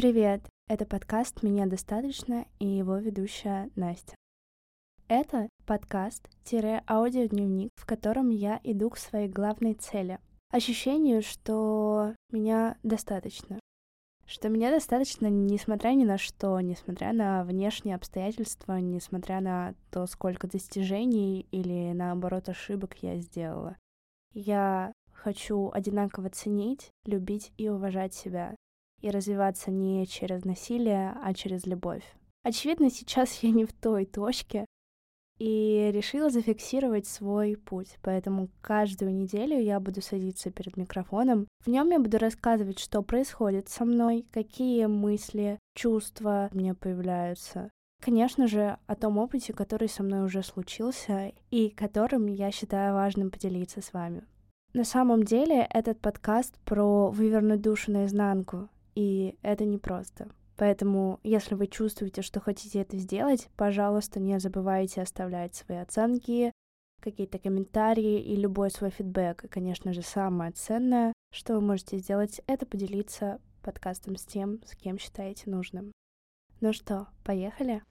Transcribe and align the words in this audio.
Привет! 0.00 0.40
Это 0.66 0.86
подкаст 0.86 1.42
«Меня 1.42 1.66
достаточно» 1.66 2.46
и 2.58 2.66
его 2.66 2.96
ведущая 2.96 3.68
Настя. 3.76 4.14
Это 5.08 5.50
подкаст-аудиодневник, 5.66 7.68
в 7.76 7.84
котором 7.84 8.30
я 8.30 8.58
иду 8.64 8.88
к 8.88 8.96
своей 8.96 9.28
главной 9.28 9.74
цели. 9.74 10.18
Ощущению, 10.50 11.20
что 11.20 12.14
меня 12.32 12.78
достаточно. 12.82 13.60
Что 14.24 14.48
меня 14.48 14.70
достаточно, 14.70 15.26
несмотря 15.26 15.90
ни 15.90 16.04
на 16.04 16.16
что, 16.16 16.58
несмотря 16.60 17.12
на 17.12 17.44
внешние 17.44 17.94
обстоятельства, 17.94 18.78
несмотря 18.78 19.42
на 19.42 19.74
то, 19.90 20.06
сколько 20.06 20.48
достижений 20.48 21.46
или, 21.50 21.92
наоборот, 21.92 22.48
ошибок 22.48 22.94
я 23.02 23.18
сделала. 23.18 23.76
Я 24.32 24.94
хочу 25.12 25.70
одинаково 25.74 26.30
ценить, 26.30 26.90
любить 27.04 27.52
и 27.58 27.68
уважать 27.68 28.14
себя, 28.14 28.56
и 29.00 29.10
развиваться 29.10 29.70
не 29.70 30.06
через 30.06 30.44
насилие, 30.44 31.14
а 31.22 31.34
через 31.34 31.66
любовь. 31.66 32.04
Очевидно, 32.42 32.90
сейчас 32.90 33.42
я 33.42 33.50
не 33.50 33.64
в 33.64 33.72
той 33.72 34.06
точке, 34.06 34.64
и 35.40 35.90
решила 35.92 36.28
зафиксировать 36.28 37.06
свой 37.06 37.56
путь. 37.56 37.96
Поэтому 38.02 38.50
каждую 38.60 39.14
неделю 39.14 39.58
я 39.58 39.80
буду 39.80 40.02
садиться 40.02 40.50
перед 40.50 40.76
микрофоном. 40.76 41.48
В 41.64 41.68
нем 41.68 41.88
я 41.90 41.98
буду 41.98 42.18
рассказывать, 42.18 42.78
что 42.78 43.02
происходит 43.02 43.68
со 43.70 43.86
мной, 43.86 44.26
какие 44.30 44.84
мысли, 44.84 45.58
чувства 45.74 46.50
мне 46.52 46.74
появляются. 46.74 47.70
Конечно 48.02 48.46
же, 48.46 48.76
о 48.86 48.94
том 48.94 49.16
опыте, 49.16 49.54
который 49.54 49.88
со 49.88 50.02
мной 50.02 50.24
уже 50.24 50.42
случился 50.42 51.32
и 51.50 51.70
которым 51.70 52.26
я 52.26 52.50
считаю 52.50 52.94
важным 52.94 53.30
поделиться 53.30 53.80
с 53.80 53.94
вами. 53.94 54.22
На 54.74 54.84
самом 54.84 55.24
деле 55.24 55.66
этот 55.70 56.00
подкаст 56.00 56.54
про 56.64 57.10
вывернуть 57.10 57.62
душу 57.62 57.90
наизнанку, 57.92 58.68
и 58.94 59.36
это 59.42 59.64
непросто. 59.64 60.28
Поэтому, 60.56 61.20
если 61.22 61.54
вы 61.54 61.66
чувствуете, 61.66 62.22
что 62.22 62.38
хотите 62.38 62.80
это 62.80 62.98
сделать, 62.98 63.48
пожалуйста, 63.56 64.20
не 64.20 64.38
забывайте 64.38 65.00
оставлять 65.00 65.54
свои 65.54 65.78
оценки, 65.78 66.52
какие-то 67.00 67.38
комментарии 67.38 68.20
и 68.20 68.36
любой 68.36 68.70
свой 68.70 68.90
фидбэк. 68.90 69.44
И, 69.44 69.48
конечно 69.48 69.92
же, 69.92 70.02
самое 70.02 70.52
ценное, 70.52 71.14
что 71.32 71.54
вы 71.54 71.62
можете 71.62 71.96
сделать, 71.96 72.42
это 72.46 72.66
поделиться 72.66 73.40
подкастом 73.62 74.16
с 74.16 74.24
тем, 74.24 74.60
с 74.64 74.76
кем 74.76 74.98
считаете 74.98 75.50
нужным. 75.50 75.92
Ну 76.60 76.72
что, 76.72 77.08
поехали? 77.24 77.82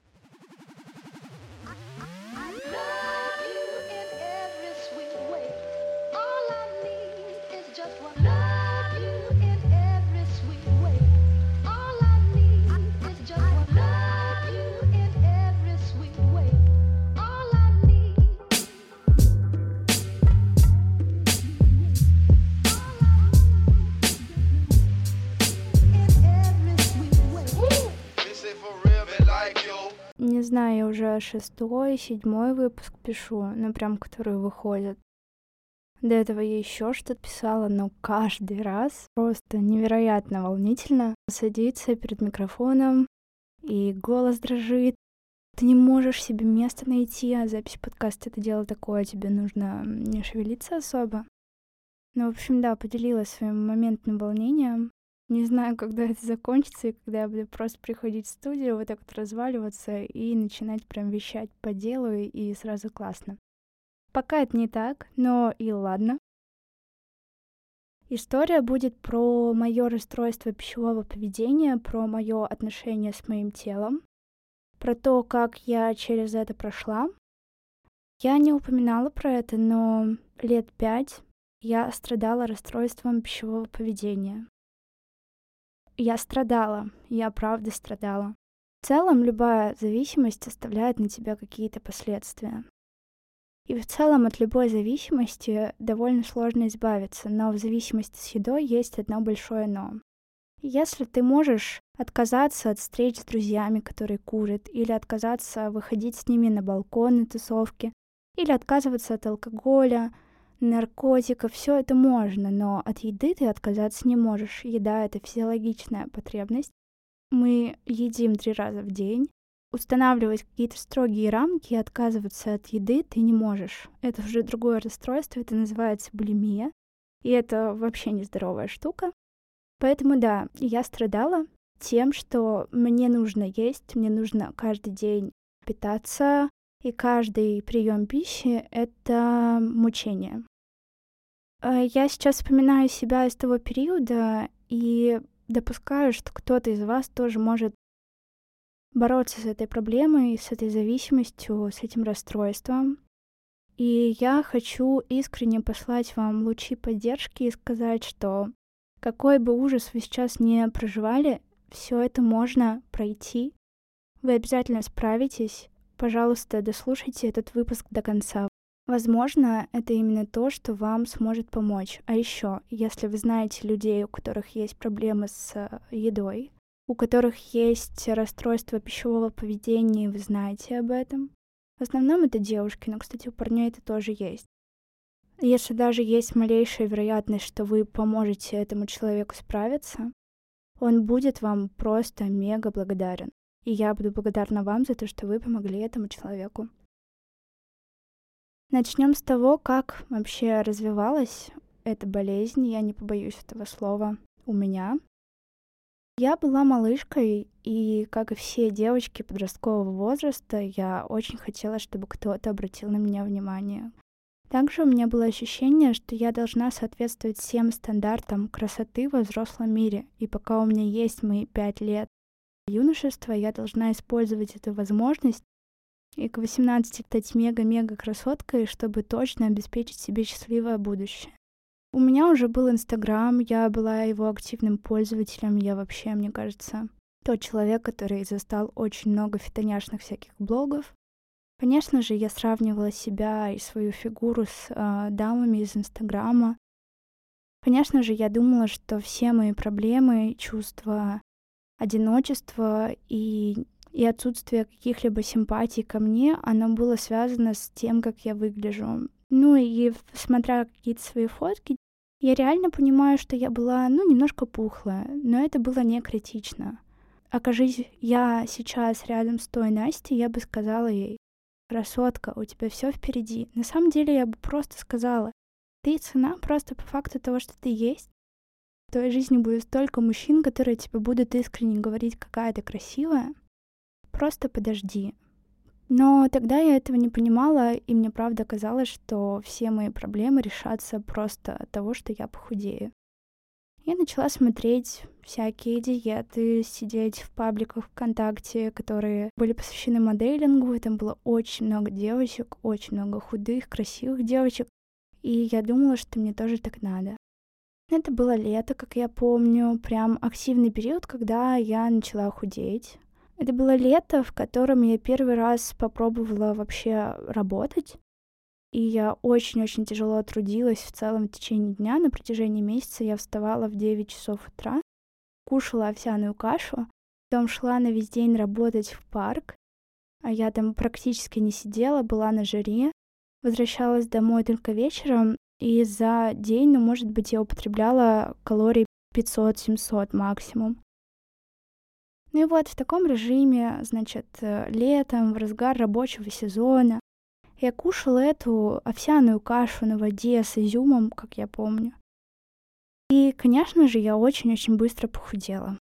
Не 30.39 30.43
знаю, 30.45 30.77
я 30.77 30.87
уже 30.87 31.19
шестой, 31.19 31.97
седьмой 31.97 32.53
выпуск 32.53 32.93
пишу, 33.03 33.43
ну 33.43 33.73
прям, 33.73 33.97
которые 33.97 34.37
выходят. 34.37 34.97
До 36.01 36.15
этого 36.15 36.39
я 36.39 36.57
еще 36.57 36.93
что-то 36.93 37.15
писала, 37.15 37.67
но 37.67 37.91
каждый 37.99 38.61
раз 38.61 39.07
просто 39.15 39.57
невероятно 39.57 40.43
волнительно 40.43 41.13
садиться 41.29 41.95
перед 41.95 42.21
микрофоном, 42.21 43.05
и 43.63 43.91
голос 43.91 44.39
дрожит. 44.39 44.95
Ты 45.57 45.65
не 45.65 45.75
можешь 45.75 46.23
себе 46.23 46.45
место 46.45 46.87
найти, 46.87 47.33
а 47.33 47.49
запись 47.49 47.77
подкаста— 47.77 48.29
это 48.31 48.39
дело 48.39 48.65
такое, 48.65 49.03
тебе 49.03 49.29
нужно 49.29 49.83
не 49.85 50.23
шевелиться 50.23 50.77
особо. 50.77 51.25
Ну, 52.15 52.27
в 52.27 52.29
общем, 52.29 52.61
да, 52.61 52.77
поделилась 52.77 53.27
своим 53.27 53.67
моментным 53.67 54.17
волнением. 54.17 54.93
Не 55.29 55.45
знаю, 55.45 55.77
когда 55.77 56.05
это 56.05 56.25
закончится, 56.25 56.87
и 56.87 56.95
когда 57.05 57.21
я 57.21 57.29
буду 57.29 57.45
просто 57.45 57.77
приходить 57.79 58.25
в 58.25 58.31
студию, 58.31 58.77
вот 58.77 58.87
так 58.87 58.99
вот 58.99 59.13
разваливаться 59.13 60.01
и 60.01 60.35
начинать 60.35 60.85
прям 60.87 61.11
вещать 61.11 61.51
по 61.61 61.71
делу, 61.71 62.11
и 62.11 62.53
сразу 62.55 62.89
классно. 62.89 63.37
Пока 64.11 64.41
это 64.41 64.57
не 64.57 64.67
так, 64.67 65.07
но 65.15 65.53
и 65.59 65.71
ладно. 65.71 66.17
История 68.09 68.61
будет 68.61 68.97
про 68.97 69.53
мое 69.53 69.87
расстройство 69.87 70.51
пищевого 70.51 71.03
поведения, 71.03 71.77
про 71.77 72.07
мое 72.07 72.47
отношение 72.47 73.13
с 73.13 73.27
моим 73.27 73.51
телом, 73.51 74.01
про 74.79 74.95
то, 74.95 75.21
как 75.21 75.59
я 75.67 75.93
через 75.93 76.33
это 76.33 76.55
прошла. 76.55 77.07
Я 78.21 78.39
не 78.39 78.51
упоминала 78.51 79.11
про 79.11 79.33
это, 79.33 79.57
но 79.57 80.17
лет 80.41 80.73
пять 80.73 81.21
я 81.61 81.91
страдала 81.91 82.47
расстройством 82.47 83.21
пищевого 83.21 83.65
поведения. 83.65 84.47
Я 86.01 86.17
страдала, 86.17 86.89
я 87.09 87.29
правда 87.29 87.71
страдала. 87.71 88.33
В 88.81 88.87
целом, 88.87 89.21
любая 89.21 89.75
зависимость 89.81 90.47
оставляет 90.47 90.97
на 90.97 91.09
тебя 91.09 91.35
какие-то 91.35 91.81
последствия. 91.81 92.63
И 93.67 93.77
в 93.77 93.85
целом 93.85 94.25
от 94.25 94.39
любой 94.39 94.69
зависимости 94.69 95.73
довольно 95.77 96.23
сложно 96.23 96.67
избавиться, 96.67 97.27
но 97.27 97.51
в 97.51 97.57
зависимости 97.57 98.17
с 98.17 98.27
едой 98.29 98.63
есть 98.63 98.97
одно 98.97 99.19
большое 99.19 99.67
но. 99.67 99.91
Если 100.61 101.03
ты 101.03 101.21
можешь 101.21 101.81
отказаться 101.97 102.69
от 102.69 102.79
встреч 102.79 103.19
с 103.19 103.25
друзьями, 103.25 103.81
которые 103.81 104.19
курят, 104.19 104.69
или 104.69 104.93
отказаться 104.93 105.69
выходить 105.69 106.15
с 106.15 106.29
ними 106.29 106.47
на 106.47 106.61
балкон 106.61 107.17
на 107.17 107.25
тусовке, 107.25 107.91
или 108.37 108.53
отказываться 108.53 109.15
от 109.15 109.25
алкоголя, 109.25 110.13
наркотиков, 110.59 111.53
все 111.53 111.79
это 111.79 111.95
можно, 111.95 112.49
но 112.49 112.81
от 112.85 112.99
еды 112.99 113.33
ты 113.33 113.47
отказаться 113.47 114.07
не 114.07 114.15
можешь. 114.15 114.63
Еда— 114.63 115.05
это 115.05 115.19
физиологичная 115.19 116.07
потребность. 116.07 116.71
Мы 117.31 117.77
едим 117.85 118.35
три 118.35 118.53
раза 118.53 118.81
в 118.81 118.91
день. 118.91 119.29
Устанавливать 119.71 120.43
какие-то 120.43 120.79
строгие 120.79 121.29
рамки 121.29 121.73
и 121.73 121.77
отказываться 121.77 122.55
от 122.55 122.67
еды 122.67 123.03
ты 123.03 123.19
не 123.19 123.33
можешь. 123.33 123.87
Это 124.01 124.21
уже 124.21 124.41
другое 124.41 124.79
расстройство, 124.79 125.39
это 125.41 125.53
называется 125.53 126.09
булимия. 126.11 126.71
И 127.21 127.29
это 127.29 127.73
вообще 127.73 128.11
нездоровая 128.11 128.67
штука. 128.67 129.11
Поэтому 129.79 130.19
да, 130.19 130.47
я 130.55 130.83
страдала 130.83 131.45
тем, 131.79 132.13
что 132.13 132.67
мне 132.71 133.09
нужно 133.09 133.43
есть, 133.55 133.95
мне 133.95 134.09
нужно 134.09 134.53
каждый 134.55 134.91
день 134.91 135.31
питаться, 135.65 136.49
и 136.81 136.91
каждый 136.91 137.61
прием 137.61 138.05
пищи— 138.05 138.65
это 138.71 139.59
мучение. 139.61 140.43
Э, 141.61 141.85
я 141.93 142.07
сейчас 142.07 142.37
вспоминаю 142.37 142.89
себя 142.89 143.25
из 143.25 143.35
того 143.35 143.57
периода 143.57 144.49
и 144.69 145.19
допускаю, 145.47 146.13
что 146.13 146.31
кто-то 146.33 146.69
из 146.69 146.81
вас 146.83 147.09
тоже 147.09 147.39
может 147.39 147.73
бороться 148.93 149.41
с 149.41 149.45
этой 149.45 149.67
проблемой, 149.67 150.37
с 150.37 150.51
этой 150.51 150.69
зависимостью, 150.69 151.69
с 151.71 151.83
этим 151.83 152.03
расстройством. 152.03 152.99
И 153.77 154.15
я 154.19 154.43
хочу 154.43 154.99
искренне 155.09 155.61
послать 155.61 156.15
вам 156.17 156.43
лучи 156.43 156.75
поддержки 156.75 157.43
и 157.43 157.51
сказать, 157.51 158.03
что 158.03 158.49
какой 158.99 159.39
бы 159.39 159.57
ужас 159.57 159.91
вы 159.93 160.01
сейчас 160.01 160.39
не 160.39 160.67
проживали, 160.69 161.41
все 161.69 161.99
это 161.99 162.21
можно 162.21 162.81
пройти. 162.91 163.53
Вы 164.21 164.33
обязательно 164.33 164.81
справитесь. 164.81 165.69
Пожалуйста, 165.95 166.61
дослушайте 166.61 167.29
этот 167.29 167.53
выпуск 167.53 167.85
до 167.89 168.01
конца. 168.01 168.49
Возможно, 168.89 169.67
это 169.71 169.93
именно 169.93 170.25
то, 170.25 170.49
что 170.49 170.73
вам 170.73 171.05
сможет 171.05 171.51
помочь. 171.51 172.01
А 172.07 172.15
еще, 172.15 172.61
если 172.71 173.05
вы 173.05 173.17
знаете 173.19 173.67
людей, 173.67 174.03
у 174.03 174.07
которых 174.07 174.55
есть 174.55 174.75
проблемы 174.77 175.27
с 175.27 175.51
э, 175.55 175.79
едой, 175.91 176.51
у 176.87 176.95
которых 176.95 177.53
есть 177.53 178.07
расстройство 178.07 178.79
пищевого 178.79 179.29
поведения, 179.29 180.05
и 180.05 180.07
вы 180.07 180.17
знаете 180.17 180.79
об 180.79 180.89
этом. 180.89 181.29
В 181.77 181.83
основном 181.83 182.23
это 182.23 182.39
девушки, 182.39 182.89
но, 182.89 182.97
кстати, 182.97 183.27
у 183.27 183.31
парней 183.31 183.67
это 183.67 183.79
тоже 183.79 184.15
есть. 184.17 184.47
Если 185.39 185.75
даже 185.75 186.01
есть 186.01 186.35
малейшая 186.35 186.87
вероятность, 186.87 187.45
что 187.45 187.65
вы 187.65 187.85
поможете 187.85 188.55
этому 188.55 188.87
человеку 188.87 189.35
справиться, 189.35 190.11
он 190.79 191.05
будет 191.05 191.43
вам 191.43 191.69
просто 191.69 192.23
мега 192.23 192.71
благодарен. 192.71 193.29
И 193.65 193.71
я 193.71 193.93
буду 193.93 194.09
благодарна 194.09 194.63
вам 194.63 194.83
за 194.83 194.95
то, 194.95 195.05
что 195.05 195.27
вы 195.27 195.39
помогли 195.39 195.77
этому 195.77 196.07
человеку. 196.07 196.69
Начнем 198.71 199.15
с 199.15 199.21
того, 199.23 199.57
как 199.57 200.05
вообще 200.09 200.61
развивалась 200.61 201.49
эта 201.83 202.05
болезнь, 202.05 202.67
я 202.67 202.81
не 202.81 202.93
побоюсь 202.93 203.39
этого 203.43 203.65
слова, 203.65 204.17
у 204.45 204.53
меня. 204.53 204.99
Я 206.19 206.37
была 206.37 206.63
малышкой, 206.63 207.47
и, 207.63 208.05
как 208.11 208.31
и 208.31 208.35
все 208.35 208.69
девочки 208.69 209.23
подросткового 209.23 209.89
возраста, 209.89 210.59
я 210.59 211.05
очень 211.07 211.37
хотела, 211.37 211.79
чтобы 211.79 212.05
кто-то 212.05 212.51
обратил 212.51 212.91
на 212.91 212.97
меня 212.97 213.23
внимание. 213.23 213.91
Также 214.49 214.83
у 214.83 214.85
меня 214.85 215.07
было 215.07 215.25
ощущение, 215.25 215.93
что 215.93 216.15
я 216.15 216.31
должна 216.31 216.69
соответствовать 216.69 217.39
всем 217.39 217.71
стандартам 217.71 218.49
красоты 218.49 219.09
во 219.09 219.21
взрослом 219.21 219.71
мире, 219.71 220.05
и 220.19 220.27
пока 220.27 220.59
у 220.59 220.65
меня 220.65 220.83
есть 220.83 221.23
мои 221.23 221.45
пять 221.47 221.81
лет 221.81 222.07
юношества, 222.67 223.31
я 223.31 223.51
должна 223.51 223.91
использовать 223.91 224.55
эту 224.55 224.73
возможность 224.73 225.43
и 226.15 226.27
к 226.29 226.37
18 226.37 227.05
стать 227.05 227.35
мега-мега 227.35 227.95
красоткой, 227.95 228.65
чтобы 228.65 229.03
точно 229.03 229.47
обеспечить 229.47 229.99
себе 229.99 230.23
счастливое 230.23 230.77
будущее. 230.77 231.33
У 231.91 231.99
меня 231.99 232.27
уже 232.27 232.47
был 232.47 232.69
Инстаграм, 232.69 233.39
я 233.39 233.69
была 233.69 234.03
его 234.03 234.29
активным 234.29 234.77
пользователем, 234.77 235.55
я 235.55 235.75
вообще, 235.75 236.11
мне 236.15 236.31
кажется, 236.31 236.87
тот 237.23 237.41
человек, 237.41 237.83
который 237.83 238.23
застал 238.25 238.71
очень 238.75 239.11
много 239.11 239.39
фитоняшных 239.39 240.01
всяких 240.01 240.31
блогов, 240.37 240.93
Конечно 241.59 242.01
же, 242.01 242.13
я 242.13 242.29
сравнивала 242.29 242.89
себя 242.89 243.51
и 243.51 243.59
свою 243.59 243.91
фигуру 243.91 244.45
с 244.45 244.67
э, 244.69 245.07
дамами 245.11 245.57
из 245.57 245.75
Инстаграма. 245.75 246.57
Конечно 247.61 248.01
же, 248.01 248.13
я 248.13 248.29
думала, 248.29 248.67
что 248.67 248.99
все 248.99 249.33
мои 249.33 249.51
проблемы, 249.51 250.35
чувства 250.37 251.21
одиночества 251.77 252.91
и, 253.09 253.65
и 253.91 254.05
отсутствие 254.05 254.65
каких-либо 254.65 255.23
симпатий 255.23 255.83
ко 255.83 255.99
мне, 255.99 256.37
оно 256.43 256.69
было 256.69 256.95
связано 256.95 257.53
с 257.53 257.71
тем, 257.73 258.01
как 258.01 258.19
я 258.21 258.35
выгляжу. 258.35 259.09
Ну 259.29 259.55
и 259.55 259.91
смотря 260.13 260.65
какие-то 260.65 261.01
свои 261.01 261.27
фотки, 261.27 261.75
я 262.21 262.35
реально 262.35 262.69
понимаю, 262.69 263.17
что 263.17 263.35
я 263.35 263.49
была, 263.49 263.87
ну, 263.87 264.09
немножко 264.09 264.45
пухлая, 264.45 265.09
но 265.23 265.39
это 265.39 265.59
было 265.59 265.79
не 265.79 266.01
критично. 266.01 266.79
Окажись 267.29 267.87
я 268.01 268.45
сейчас 268.47 269.05
рядом 269.05 269.39
с 269.39 269.47
той 269.47 269.69
Настей, 269.69 270.17
я 270.17 270.29
бы 270.29 270.39
сказала 270.39 270.87
ей, 270.87 271.17
красотка, 271.69 272.33
у 272.35 272.43
тебя 272.43 272.69
все 272.69 272.91
впереди. 272.91 273.47
На 273.53 273.63
самом 273.63 273.91
деле 273.91 274.15
я 274.15 274.25
бы 274.25 274.37
просто 274.41 274.77
сказала, 274.77 275.31
ты 275.83 275.97
цена 275.97 276.35
просто 276.41 276.75
по 276.75 276.81
факту 276.81 277.19
того, 277.19 277.39
что 277.39 277.53
ты 277.59 277.69
есть. 277.69 278.09
В 278.87 278.91
твоей 278.91 279.11
жизни 279.11 279.37
будет 279.37 279.63
столько 279.63 280.01
мужчин, 280.01 280.41
которые 280.41 280.75
тебе 280.75 280.99
будут 280.99 281.35
искренне 281.35 281.79
говорить, 281.79 282.17
какая 282.17 282.51
ты 282.51 282.63
красивая. 282.63 283.33
Просто 284.19 284.49
подожди. 284.49 285.15
Но 285.87 286.27
тогда 286.29 286.57
я 286.57 286.75
этого 286.75 286.97
не 286.97 287.07
понимала, 287.07 287.75
и 287.75 287.93
мне 287.95 288.11
правда 288.11 288.43
казалось, 288.43 288.89
что 288.89 289.41
все 289.45 289.71
мои 289.71 289.89
проблемы 289.89 290.41
решатся 290.41 290.99
просто 290.99 291.53
от 291.53 291.71
того, 291.71 291.93
что 291.93 292.11
я 292.11 292.27
похудею. 292.27 292.91
Я 293.85 293.95
начала 293.95 294.27
смотреть 294.27 295.03
всякие 295.23 295.79
диеты, 295.79 296.63
сидеть 296.63 297.19
в 297.21 297.31
пабликах 297.31 297.85
ВКонтакте, 297.85 298.71
которые 298.71 299.29
были 299.37 299.53
посвящены 299.53 300.01
моделингу, 300.01 300.73
и 300.73 300.79
там 300.79 300.97
было 300.97 301.17
очень 301.23 301.67
много 301.67 301.89
девочек, 301.89 302.57
очень 302.61 302.97
много 302.97 303.21
худых, 303.21 303.69
красивых 303.69 304.25
девочек, 304.25 304.67
и 305.21 305.47
я 305.49 305.61
думала, 305.61 305.95
что 305.95 306.19
мне 306.19 306.33
тоже 306.33 306.57
так 306.57 306.81
надо. 306.81 307.15
Это 307.89 308.11
было 308.11 308.35
лето, 308.35 308.73
как 308.73 308.97
я 308.97 309.07
помню, 309.07 309.79
прям 309.79 310.19
активный 310.21 310.71
период, 310.71 311.07
когда 311.07 311.55
я 311.55 311.89
начала 311.89 312.29
худеть. 312.29 312.99
Это 313.39 313.53
было 313.53 313.75
лето, 313.75 314.21
в 314.21 314.33
котором 314.33 314.81
я 314.81 314.97
первый 314.97 315.35
раз 315.35 315.73
попробовала 315.73 316.53
вообще 316.53 317.15
работать. 317.27 317.95
И 318.71 318.81
я 318.81 319.13
очень-очень 319.21 319.85
тяжело 319.85 320.21
трудилась 320.23 320.79
в 320.79 320.91
целом 320.91 321.27
в 321.27 321.31
течение 321.31 321.73
дня. 321.73 321.99
На 321.99 322.11
протяжении 322.11 322.61
месяца 322.61 323.05
я 323.05 323.15
вставала 323.15 323.67
в 323.67 323.75
9 323.75 324.09
часов 324.09 324.45
утра, 324.49 324.81
кушала 325.45 325.87
овсяную 325.87 326.33
кашу, 326.33 326.87
потом 327.29 327.47
шла 327.47 327.79
на 327.79 327.91
весь 327.91 328.09
день 328.09 328.35
работать 328.35 328.89
в 328.89 329.05
парк, 329.07 329.55
а 330.21 330.31
я 330.31 330.51
там 330.51 330.73
практически 330.73 331.39
не 331.39 331.51
сидела, 331.51 332.03
была 332.03 332.33
на 332.33 332.43
жаре, 332.43 332.91
возвращалась 333.41 334.07
домой 334.07 334.43
только 334.43 334.73
вечером, 334.73 335.37
и 335.59 335.83
за 335.85 336.31
день, 336.33 336.73
ну, 336.73 336.81
может 336.81 337.09
быть, 337.09 337.31
я 337.31 337.41
употребляла 337.41 338.35
калорий 338.43 338.85
500-700 339.15 340.09
максимум. 340.15 340.81
Ну 342.31 342.41
и 342.41 342.45
вот 342.45 342.67
в 342.67 342.75
таком 342.75 343.05
режиме, 343.07 343.79
значит, 343.81 344.27
э, 344.41 344.69
летом, 344.69 345.33
в 345.33 345.37
разгар 345.37 345.77
рабочего 345.77 346.29
сезона, 346.29 346.99
я 347.57 347.71
кушала 347.71 348.19
эту 348.19 348.81
овсяную 348.85 349.39
кашу 349.39 349.85
на 349.85 349.97
воде 349.97 350.43
с 350.43 350.57
изюмом, 350.57 351.09
как 351.09 351.37
я 351.37 351.47
помню. 351.47 351.93
И, 353.09 353.31
конечно 353.31 353.87
же, 353.87 353.97
я 353.97 354.15
очень-очень 354.15 354.77
быстро 354.77 355.07
похудела. 355.07 355.77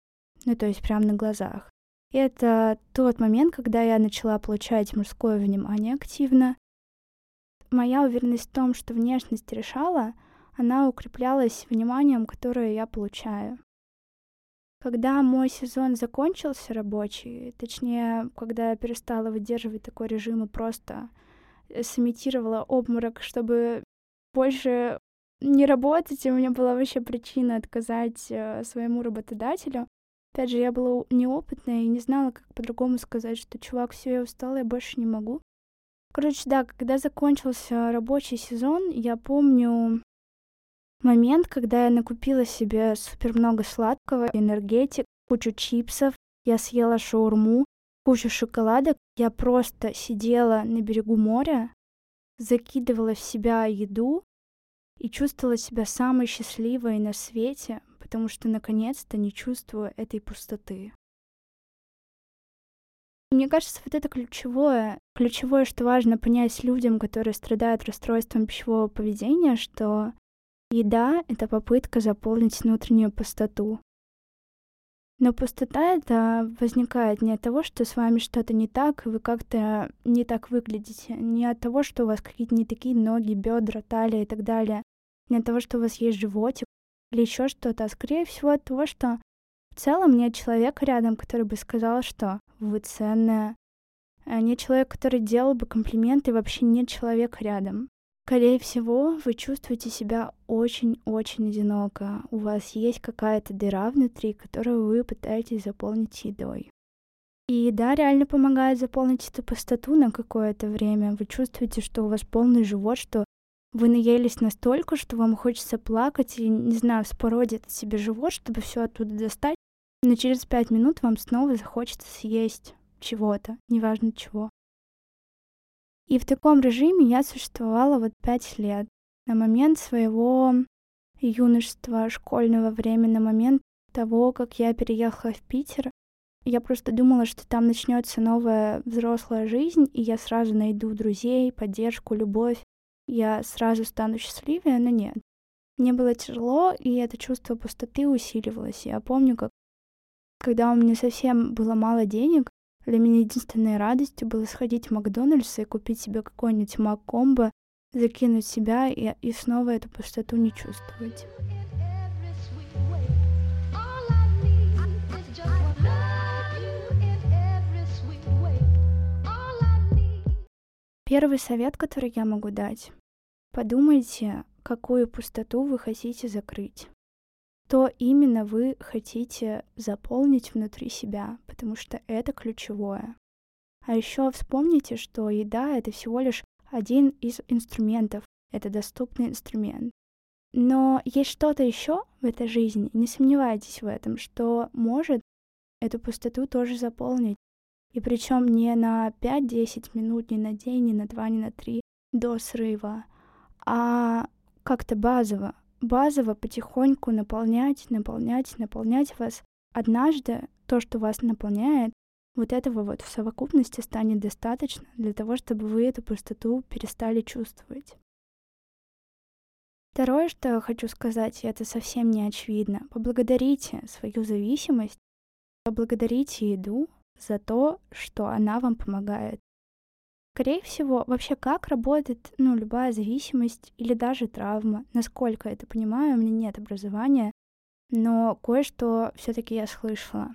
Ну, 0.45 0.55
то 0.55 0.67
есть 0.67 0.83
прямо 0.83 1.07
на 1.07 1.15
глазах. 1.15 1.71
И 2.13 2.19
это 2.19 2.79
тот 2.93 3.19
момент, 3.19 3.55
когда 3.55 3.83
я 3.83 3.99
начала 3.99 4.39
получать 4.39 4.95
мужское 4.95 5.39
внимание 5.39 5.95
активно. 5.95 6.57
Моя 7.71 8.03
уверенность 8.03 8.51
в 8.51 8.53
том, 8.53 8.75
что 8.75 8.95
внешность 8.95 9.51
решала, 9.51 10.13
она 10.57 10.89
укреплялась 10.89 11.67
вниманием, 11.71 12.27
которое 12.27 12.73
я 12.73 12.87
получаю. 12.87 13.59
Когда 14.85 15.23
мой 15.23 15.49
сезон 15.49 15.97
закончился 15.97 16.75
рабочий, 16.75 17.55
точнее, 17.57 18.29
когда 18.37 18.71
я 18.71 18.77
перестала 18.77 19.31
выдерживать 19.31 19.83
такой 19.83 20.09
режим 20.09 20.45
и 20.45 20.47
просто 20.47 21.09
Э, 21.69 21.83
сымитировала 21.83 22.63
обморок, 22.63 23.21
чтобы 23.21 23.85
больше 24.33 24.99
не 25.41 25.67
работать, 25.67 26.25
и 26.25 26.31
у 26.31 26.37
меня 26.37 26.51
была 26.51 26.75
вообще 26.75 27.01
причина 27.01 27.57
отказать 27.57 28.27
э, 28.31 28.63
своему 28.65 29.03
работодателю. 29.03 29.89
Опять 30.33 30.51
же, 30.51 30.59
я 30.59 30.73
была 30.73 31.05
неопытная 31.11 31.83
и 31.83 31.89
не 31.89 32.01
знала, 32.01 32.33
как 32.33 32.47
по-другому 32.55 32.99
сказать, 32.99 33.39
что 33.39 33.59
чувак, 33.59 33.93
все, 33.93 34.15
я 34.15 34.23
устала, 34.23 34.59
я 34.59 34.65
больше 34.65 34.99
не 34.99 35.07
могу. 35.07 35.41
Короче, 36.13 36.43
да, 36.47 36.65
когда 36.65 36.99
закончился 36.99 37.93
рабочий 37.93 38.37
сезон, 38.37 38.91
я 38.91 39.17
помню 39.17 40.03
момент, 41.05 41.47
когда 41.47 41.85
я 41.85 41.91
накупила 41.91 42.45
себе 42.45 42.97
супер 42.97 43.39
много 43.39 43.63
сладкого, 43.63 44.27
энергетик, 44.33 45.05
кучу 45.29 45.53
чипсов, 45.53 46.15
я 46.45 46.59
съела 46.59 46.99
шаурму, 46.99 47.65
кучу 48.05 48.29
шоколадок. 48.29 48.97
Я 49.17 49.31
просто 49.31 49.95
сидела 49.95 50.63
на 50.65 50.81
берегу 50.81 51.17
моря, 51.17 51.73
закидывала 52.39 53.15
в 53.15 53.19
себя 53.19 53.67
еду 53.67 54.25
и 54.99 55.09
чувствовала 55.09 55.57
себя 55.57 55.85
самой 55.85 56.27
счастливой 56.27 56.99
на 56.99 57.13
свете, 57.13 57.81
потому 57.99 58.29
что 58.29 58.49
наконец-то 58.49 59.17
не 59.17 59.33
чувствую 59.33 59.93
этой 59.97 60.21
пустоты. 60.21 60.93
Мне 63.31 63.49
кажется, 63.49 63.81
вот 63.85 63.95
это 63.95 64.09
ключевое, 64.09 65.01
ключевое, 65.17 65.65
что 65.65 65.85
важно 65.85 66.19
понять 66.19 66.63
людям, 66.63 67.01
которые 67.01 67.35
страдают 67.35 67.83
расстройством 67.85 68.47
пищевого 68.47 68.87
поведения, 68.87 69.57
что 69.57 70.13
еда— 70.79 71.23
это 71.29 71.49
попытка 71.49 72.01
заполнить 72.01 72.61
внутреннюю 72.61 73.13
пустоту. 73.13 73.81
Но 75.21 75.33
пустота 75.33 75.95
это 75.95 76.53
возникает 76.61 77.23
не 77.23 77.33
от 77.33 77.41
того, 77.41 77.63
что 77.63 77.85
с 77.85 77.97
вами 77.97 78.19
что-то 78.19 78.53
не 78.53 78.67
так, 78.67 79.07
вы 79.07 79.21
как-то 79.21 79.91
не 80.05 80.25
так 80.25 80.51
выглядите, 80.51 81.15
не 81.15 81.47
от 81.47 81.61
того, 81.61 81.83
что 81.83 82.03
у 82.03 82.07
вас 82.07 82.21
какие-то 82.21 82.55
не 82.55 82.65
такие 82.65 82.97
ноги, 82.97 83.35
бедра, 83.35 83.83
талия 83.83 84.23
и 84.23 84.27
так 84.27 84.43
далее, 84.43 84.83
не 85.29 85.39
от 85.39 85.45
того, 85.45 85.61
что 85.61 85.79
у 85.79 85.81
вас 85.81 85.95
есть 85.97 86.19
животик 86.19 86.67
или 87.13 87.21
еще 87.21 87.47
что-то, 87.47 87.85
а 87.85 87.89
скорее 87.89 88.25
всего 88.25 88.51
от 88.51 88.65
того, 88.65 88.87
что 88.87 89.21
в 89.75 89.81
целом 89.81 90.17
нет 90.17 90.35
человека 90.35 90.85
рядом, 90.85 91.17
который 91.17 91.47
бы 91.47 91.57
сказал, 91.57 92.03
что 92.03 92.41
вы 92.59 92.81
ценная, 92.81 93.57
а 94.25 94.41
нет 94.41 94.59
человека, 94.59 94.97
который 94.97 95.21
делал 95.21 95.55
бы 95.55 95.67
комплименты, 95.67 96.31
и 96.31 96.35
вообще 96.35 96.65
нет 96.65 96.89
человека 96.89 97.39
рядом. 97.45 97.89
Скорее 98.27 98.59
всего, 98.59 99.19
вы 99.23 99.35
чувствуете 99.35 99.91
себя 99.91 100.33
очень-очень 100.47 101.49
одиноко. 101.49 102.23
У 102.31 102.39
вас 102.39 102.71
есть 102.71 103.01
какая-то 103.01 103.53
дыра 103.53 103.91
внутри, 103.91 104.33
которую 104.33 104.87
вы 104.87 105.05
пытаетесь 105.05 105.65
заполнить 105.65 106.25
едой. 106.25 106.71
И 107.49 107.53
еда 107.53 107.95
реально 107.95 108.25
помогает 108.25 108.79
заполнить 108.79 109.29
эту 109.29 109.43
пустоту 109.43 109.95
на 109.95 110.11
какое-то 110.11 110.69
время. 110.69 111.15
Вы 111.15 111.27
чувствуете, 111.27 111.83
что 111.83 112.05
у 112.05 112.09
вас 112.09 112.23
полный 112.23 112.65
живот, 112.65 112.97
что 112.97 113.25
вы 113.75 113.89
наелись 113.89 114.41
настолько, 114.41 114.97
что 114.97 115.19
вам 115.19 115.37
хочется 115.37 115.77
плакать 115.77 116.39
и, 116.39 116.49
не 116.49 116.77
знаю, 116.77 117.05
вспороть 117.05 117.61
себе 117.69 117.99
живот, 117.99 118.33
чтобы 118.33 118.63
все 118.63 118.85
оттуда 118.85 119.15
достать. 119.19 119.57
Но 120.03 120.15
через 120.15 120.47
пять 120.47 120.71
минут 120.71 121.03
вам 121.03 121.19
снова 121.19 121.57
захочется 121.57 122.09
съесть 122.09 122.75
чего-то, 123.01 123.59
неважно 123.69 124.13
чего. 124.13 124.49
И 126.09 126.19
в 126.19 126.27
таком 126.27 126.61
режиме 126.61 127.07
я 127.07 127.23
существовала 127.23 127.99
вот 127.99 128.13
пять 128.23 128.59
лет. 128.59 128.87
На 129.27 129.35
момент 129.35 129.79
своего 129.79 130.53
юношества, 131.21 132.11
школьного 132.11 132.71
времени, 132.71 133.13
на 133.13 133.21
момент 133.21 133.63
того, 133.93 134.33
как 134.33 134.59
я 134.59 134.75
переехала 134.75 135.33
в 135.33 135.41
Питер, 135.43 135.91
я 136.45 136.61
просто 136.61 136.93
думала, 136.93 137.25
что 137.25 137.47
там 137.49 137.67
начнется 137.67 138.21
новая 138.21 138.83
взрослая 138.85 139.49
жизнь, 139.49 139.89
и 139.95 140.03
я 140.03 140.19
сразу 140.19 140.55
найду 140.55 140.93
друзей, 140.93 141.51
поддержку, 141.53 142.15
любовь. 142.15 142.63
Я 143.07 143.43
сразу 143.43 143.85
стану 143.85 144.19
счастливее, 144.19 144.79
но 144.79 144.91
нет. 144.91 145.17
Мне 145.79 145.95
было 145.95 146.15
тяжело, 146.15 146.75
и 146.79 146.97
это 146.97 147.17
чувство 147.17 147.55
пустоты 147.55 148.07
усиливалось. 148.07 148.85
Я 148.85 149.01
помню, 149.01 149.37
как 149.37 149.51
когда 150.39 150.71
у 150.71 150.75
меня 150.75 150.95
совсем 150.95 151.55
было 151.55 151.75
мало 151.75 152.05
денег, 152.05 152.51
для 152.87 152.99
меня 152.99 153.21
единственной 153.21 153.77
радостью 153.77 154.29
было 154.29 154.45
сходить 154.45 154.89
в 154.89 154.91
Макдональдс 154.93 155.59
и 155.59 155.65
купить 155.65 156.01
себе 156.01 156.23
какой-нибудь 156.23 156.79
Маккомбо 156.79 157.51
закинуть 157.93 158.47
себя 158.47 158.89
и, 158.89 159.15
и 159.23 159.33
снова 159.33 159.71
эту 159.71 159.89
пустоту 159.89 160.37
не 160.37 160.53
чувствовать. 160.53 161.27
Первый 171.07 171.39
совет, 171.39 171.77
который 171.77 172.13
я 172.17 172.25
могу 172.25 172.51
дать. 172.51 172.91
Подумайте, 173.53 174.45
какую 174.63 175.07
пустоту 175.07 175.65
вы 175.65 175.79
хотите 175.79 176.29
закрыть. 176.29 176.89
То 177.69 177.91
именно 177.99 178.45
вы 178.45 178.77
хотите 178.79 179.65
заполнить 179.77 180.53
внутри 180.53 180.89
себя, 180.89 181.39
потому 181.47 181.77
что 181.77 182.01
это 182.07 182.33
ключевое. 182.33 183.17
А 183.87 183.97
еще 183.97 184.31
вспомните, 184.31 184.97
что 184.97 185.31
еда— 185.31 185.77
это 185.79 185.91
всего 185.91 186.21
лишь 186.21 186.45
один 186.71 187.11
из 187.21 187.41
инструментов, 187.49 188.25
это 188.51 188.71
доступный 188.71 189.29
инструмент. 189.29 189.91
Но 190.53 191.01
есть 191.05 191.31
что-то 191.31 191.63
еще 191.63 192.05
в 192.21 192.27
этой 192.27 192.47
жизни, 192.47 192.91
не 192.93 193.07
сомневайтесь 193.07 193.83
в 193.83 193.87
этом, 193.87 194.17
что 194.19 194.69
может 194.73 195.21
эту 195.81 195.99
пустоту 195.99 196.47
тоже 196.47 196.77
заполнить. 196.79 197.37
И 197.93 198.01
причем 198.01 198.47
не 198.47 198.75
на 198.75 199.13
5-10 199.21 199.91
минут, 199.95 200.31
не 200.31 200.39
на 200.39 200.53
день, 200.53 200.87
не 200.87 200.93
на 200.93 201.07
2, 201.07 201.29
не 201.29 201.39
на 201.39 201.51
3 201.51 201.81
до 202.13 202.39
срыва, 202.39 203.05
а 203.67 204.27
как-то 204.63 204.97
базово. 204.97 205.55
Базово 205.85 206.33
потихоньку 206.33 207.11
наполнять, 207.11 207.91
наполнять, 207.91 208.59
наполнять 208.59 209.19
вас. 209.19 209.43
Однажды 209.75 210.49
то, 210.67 210.81
что 210.81 210.99
вас 210.99 211.21
наполняет, 211.21 211.93
вот 212.35 212.55
этого 212.55 212.85
вот 212.85 213.03
в 213.03 213.09
совокупности 213.09 213.83
станет 213.83 214.19
достаточно 214.19 214.87
для 214.97 215.13
того, 215.13 215.37
чтобы 215.37 215.67
вы 215.67 215.87
эту 215.87 216.03
пустоту 216.03 216.63
перестали 216.71 217.21
чувствовать. 217.21 217.99
Второе, 219.93 220.29
что 220.29 220.59
хочу 220.63 220.89
сказать, 220.89 221.45
и 221.45 221.49
это 221.49 221.67
совсем 221.67 222.11
не 222.11 222.27
очевидно, 222.27 222.89
поблагодарите 222.91 223.87
свою 223.87 224.25
зависимость, 224.25 224.99
поблагодарите 225.65 226.53
еду 226.53 226.89
за 227.21 227.39
то, 227.39 227.79
что 227.93 228.29
она 228.29 228.59
вам 228.59 228.77
помогает. 228.77 229.39
Скорее 230.35 230.63
всего, 230.63 231.05
вообще 231.07 231.37
как 231.37 231.69
работает 231.69 232.35
ну, 232.39 232.57
любая 232.57 232.91
зависимость 232.91 233.73
или 233.77 233.95
даже 233.95 234.27
травма, 234.27 234.85
насколько 234.93 235.49
я 235.49 235.55
это 235.55 235.65
понимаю, 235.65 236.15
у 236.15 236.17
меня 236.17 236.33
нет 236.33 236.59
образования, 236.59 237.31
но 237.91 238.35
кое-что 238.43 239.13
все-таки 239.15 239.55
я 239.55 239.69
слышала. 239.69 240.35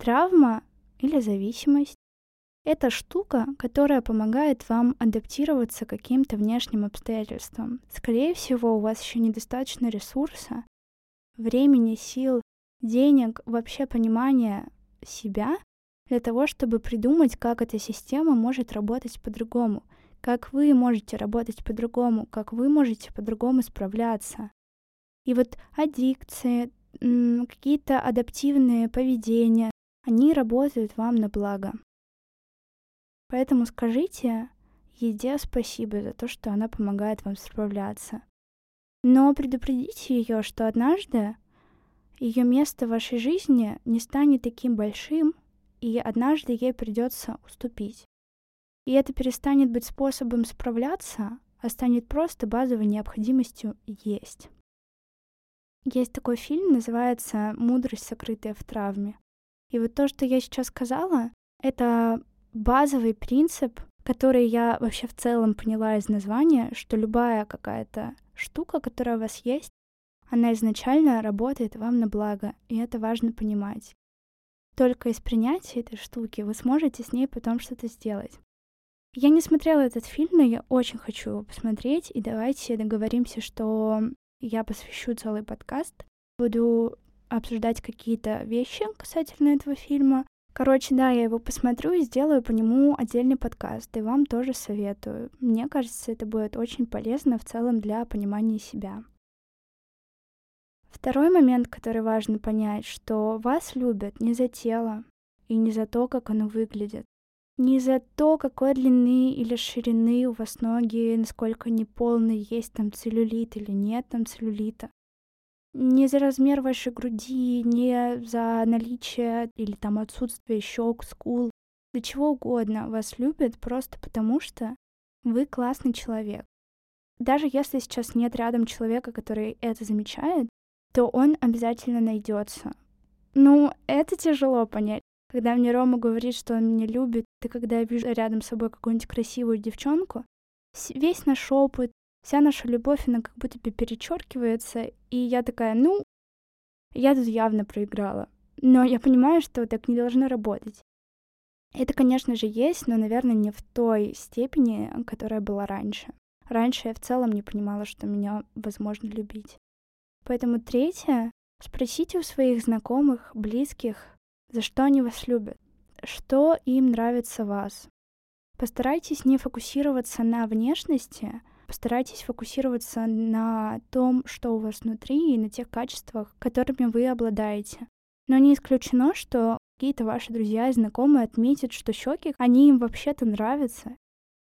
Травма 0.00 0.64
или 0.98 1.20
зависимость— 1.20 1.94
это 2.64 2.90
штука, 2.90 3.46
которая 3.56 4.02
помогает 4.02 4.68
вам 4.68 4.96
адаптироваться 4.98 5.86
к 5.86 5.90
каким-то 5.90 6.36
внешним 6.36 6.84
обстоятельствам. 6.84 7.82
Скорее 7.94 8.34
всего, 8.34 8.76
у 8.76 8.80
вас 8.80 9.00
еще 9.00 9.20
недостаточно 9.20 9.90
ресурса, 9.90 10.64
времени, 11.36 11.94
сил, 11.94 12.42
денег, 12.82 13.42
вообще 13.46 13.86
понимания 13.86 14.66
себя 15.06 15.56
для 16.06 16.20
того, 16.20 16.46
чтобы 16.46 16.78
придумать, 16.78 17.36
как 17.36 17.62
эта 17.62 17.78
система 17.78 18.34
может 18.34 18.72
работать 18.72 19.20
по-другому, 19.20 19.84
как 20.20 20.52
вы 20.52 20.74
можете 20.74 21.16
работать 21.16 21.64
по-другому, 21.64 22.26
как 22.26 22.52
вы 22.52 22.68
можете 22.68 23.12
по-другому 23.12 23.62
справляться. 23.62 24.50
И 25.24 25.34
вот 25.34 25.56
аддикции, 25.76 26.70
какие-то 27.00 28.00
адаптивные 28.00 28.88
поведения, 28.88 29.70
они 30.06 30.32
работают 30.32 30.96
вам 30.96 31.16
на 31.16 31.28
благо. 31.28 31.72
Поэтому 33.28 33.66
скажите 33.66 34.48
еде 34.96 35.38
спасибо 35.38 36.02
за 36.02 36.12
то, 36.12 36.28
что 36.28 36.50
она 36.52 36.68
помогает 36.68 37.24
вам 37.24 37.36
справляться. 37.36 38.22
Но 39.02 39.34
предупредите 39.34 40.16
ее, 40.18 40.42
что 40.42 40.68
однажды 40.68 41.36
ее 42.18 42.44
место 42.44 42.86
в 42.86 42.90
вашей 42.90 43.18
жизни 43.18 43.78
не 43.84 44.00
станет 44.00 44.42
таким 44.42 44.76
большим, 44.76 45.34
и 45.84 45.98
однажды 45.98 46.56
ей 46.58 46.72
придется 46.72 47.36
уступить. 47.44 48.06
И 48.86 48.92
это 48.92 49.12
перестанет 49.12 49.70
быть 49.70 49.84
способом 49.84 50.46
справляться, 50.46 51.38
а 51.60 51.68
станет 51.68 52.08
просто 52.08 52.46
базовой 52.46 52.86
необходимостью 52.86 53.76
есть. 53.86 54.48
Есть 55.84 56.14
такой 56.14 56.36
фильм, 56.36 56.72
называется 56.72 57.52
«Мудрость, 57.58 58.06
сокрытая 58.06 58.54
в 58.54 58.64
травме». 58.64 59.18
И 59.72 59.78
вот 59.78 59.94
то, 59.94 60.08
что 60.08 60.24
я 60.24 60.40
сейчас 60.40 60.68
сказала, 60.68 61.30
это 61.62 62.22
базовый 62.54 63.12
принцип, 63.12 63.78
который 64.04 64.46
я 64.46 64.78
вообще 64.80 65.06
в 65.06 65.14
целом 65.14 65.52
поняла 65.52 65.98
из 65.98 66.08
названия, 66.08 66.70
что 66.72 66.96
любая 66.96 67.44
какая-то 67.44 68.14
штука, 68.32 68.80
которая 68.80 69.18
у 69.18 69.20
вас 69.20 69.36
есть, 69.44 69.70
она 70.30 70.54
изначально 70.54 71.20
работает 71.20 71.76
вам 71.76 72.00
на 72.00 72.06
благо, 72.06 72.54
и 72.68 72.78
это 72.78 72.98
важно 72.98 73.32
понимать. 73.32 73.94
Только 74.74 75.08
из 75.08 75.20
принятия 75.20 75.80
этой 75.80 75.96
штуки 75.96 76.40
вы 76.40 76.54
сможете 76.54 77.02
с 77.02 77.12
ней 77.12 77.28
потом 77.28 77.60
что-то 77.60 77.86
сделать. 77.86 78.38
Я 79.14 79.28
не 79.28 79.40
смотрела 79.40 79.80
этот 79.80 80.06
фильм, 80.06 80.30
но 80.32 80.42
я 80.42 80.64
очень 80.68 80.98
хочу 80.98 81.30
его 81.30 81.42
посмотреть, 81.44 82.10
и 82.12 82.20
давайте 82.20 82.76
договоримся, 82.76 83.40
что 83.40 84.00
я 84.40 84.64
посвящу 84.64 85.14
целый 85.14 85.44
подкаст. 85.44 86.04
Буду 86.36 86.98
обсуждать 87.28 87.80
какие-то 87.80 88.42
вещи 88.42 88.84
касательно 88.96 89.50
этого 89.50 89.76
фильма. 89.76 90.26
Короче, 90.52 90.94
да, 90.94 91.10
я 91.10 91.24
его 91.24 91.38
посмотрю 91.38 91.92
и 91.92 92.02
сделаю 92.02 92.42
по 92.42 92.50
нему 92.50 92.94
отдельный 92.98 93.36
подкаст, 93.36 93.96
и 93.96 94.02
вам 94.02 94.26
тоже 94.26 94.52
советую. 94.52 95.30
Мне 95.40 95.68
кажется, 95.68 96.10
это 96.10 96.26
будет 96.26 96.56
очень 96.56 96.86
полезно 96.86 97.38
в 97.38 97.44
целом 97.44 97.80
для 97.80 98.04
понимания 98.04 98.58
себя. 98.58 99.04
Второй 100.94 101.28
момент, 101.28 101.68
который 101.68 102.02
важно 102.02 102.38
понять, 102.38 102.86
что 102.86 103.38
вас 103.38 103.74
любят 103.74 104.20
не 104.20 104.32
за 104.32 104.48
тело 104.48 105.04
и 105.48 105.56
не 105.56 105.72
за 105.72 105.86
то, 105.86 106.08
как 106.08 106.30
оно 106.30 106.46
выглядит, 106.46 107.04
не 107.58 107.80
за 107.80 108.00
то, 108.16 108.38
какой 108.38 108.74
длины 108.74 109.32
или 109.32 109.56
ширины 109.56 110.26
у 110.26 110.32
вас 110.32 110.60
ноги, 110.60 111.16
насколько 111.16 111.68
они 111.68 111.84
полные, 111.84 112.46
есть 112.48 112.72
там 112.72 112.92
целлюлит 112.92 113.56
или 113.56 113.72
нет 113.72 114.06
там 114.08 114.24
целлюлита 114.24 114.90
не 115.74 116.06
за 116.06 116.20
размер 116.20 116.60
вашей 116.60 116.92
груди, 116.92 117.62
не 117.64 118.22
за 118.24 118.62
наличие 118.64 119.50
или 119.56 119.74
там 119.74 119.98
отсутствие 119.98 120.60
щек, 120.60 121.02
скул, 121.02 121.50
для 121.92 122.00
чего 122.00 122.30
угодно. 122.30 122.88
Вас 122.88 123.18
любят 123.18 123.58
просто 123.58 123.98
потому, 123.98 124.40
что 124.40 124.76
вы 125.24 125.46
классный 125.46 125.92
человек. 125.92 126.46
Даже 127.18 127.48
если 127.52 127.80
сейчас 127.80 128.14
нет 128.14 128.36
рядом 128.36 128.66
человека, 128.66 129.12
который 129.12 129.58
это 129.60 129.84
замечает, 129.84 130.48
то 130.94 131.08
он 131.08 131.36
обязательно 131.40 132.00
найдется. 132.00 132.72
Ну, 133.34 133.72
это 133.88 134.16
тяжело 134.16 134.64
понять. 134.64 135.02
Когда 135.28 135.56
мне 135.56 135.72
Рома 135.72 135.98
говорит, 135.98 136.36
что 136.36 136.54
он 136.54 136.76
меня 136.76 136.86
любит, 136.86 137.24
и 137.42 137.48
когда 137.48 137.80
я 137.80 137.84
вижу 137.84 138.12
рядом 138.12 138.40
с 138.40 138.46
собой 138.46 138.70
какую-нибудь 138.70 139.08
красивую 139.08 139.58
девчонку, 139.58 140.24
весь 140.94 141.26
наш 141.26 141.50
опыт, 141.50 141.90
вся 142.22 142.40
наша 142.40 142.68
любовь, 142.68 143.08
она 143.08 143.20
как 143.20 143.34
будто 143.34 143.58
бы 143.58 143.72
перечеркивается, 143.72 144.92
и 145.10 145.16
я 145.16 145.42
такая, 145.42 145.74
ну, 145.74 146.04
я 146.92 147.16
тут 147.16 147.26
явно 147.26 147.64
проиграла. 147.64 148.28
Но 148.62 148.84
я 148.84 149.00
понимаю, 149.00 149.42
что 149.42 149.66
так 149.66 149.88
не 149.88 149.96
должно 149.96 150.28
работать. 150.28 150.80
Это, 151.72 151.92
конечно 151.92 152.36
же, 152.36 152.46
есть, 152.46 152.86
но, 152.86 152.96
наверное, 152.96 153.34
не 153.34 153.50
в 153.50 153.60
той 153.62 154.14
степени, 154.14 154.92
которая 155.04 155.40
была 155.40 155.66
раньше. 155.66 156.14
Раньше 156.48 156.86
я 156.86 156.94
в 156.94 157.00
целом 157.00 157.32
не 157.32 157.42
понимала, 157.42 157.84
что 157.84 158.06
меня 158.06 158.44
возможно 158.54 159.08
любить. 159.08 159.58
Поэтому 160.24 160.60
третье, 160.60 161.30
спросите 161.62 162.18
у 162.18 162.22
своих 162.22 162.62
знакомых, 162.62 163.30
близких, 163.34 163.96
за 164.50 164.62
что 164.62 164.84
они 164.84 165.02
вас 165.02 165.26
любят, 165.28 165.58
что 166.02 166.58
им 166.64 166.90
нравится 166.90 167.44
вас. 167.44 167.88
Постарайтесь 168.58 169.24
не 169.24 169.36
фокусироваться 169.38 170.22
на 170.22 170.46
внешности, 170.46 171.42
Постарайтесь 171.66 172.22
фокусироваться 172.22 173.06
на 173.06 173.80
том, 173.90 174.22
что 174.26 174.54
у 174.54 174.58
вас 174.58 174.80
внутри, 174.80 175.34
и 175.34 175.38
на 175.38 175.48
тех 175.48 175.70
качествах, 175.70 176.34
которыми 176.38 176.90
вы 176.90 177.06
обладаете. 177.08 177.88
Но 178.28 178.38
не 178.38 178.54
исключено, 178.54 179.14
что 179.14 179.58
какие-то 179.76 180.04
ваши 180.04 180.32
друзья 180.32 180.68
и 180.68 180.72
знакомые 180.72 181.24
отметят, 181.24 181.72
что 181.72 181.92
щеки, 181.92 182.34
они 182.38 182.68
им 182.68 182.78
вообще-то 182.78 183.26
нравятся, 183.26 183.96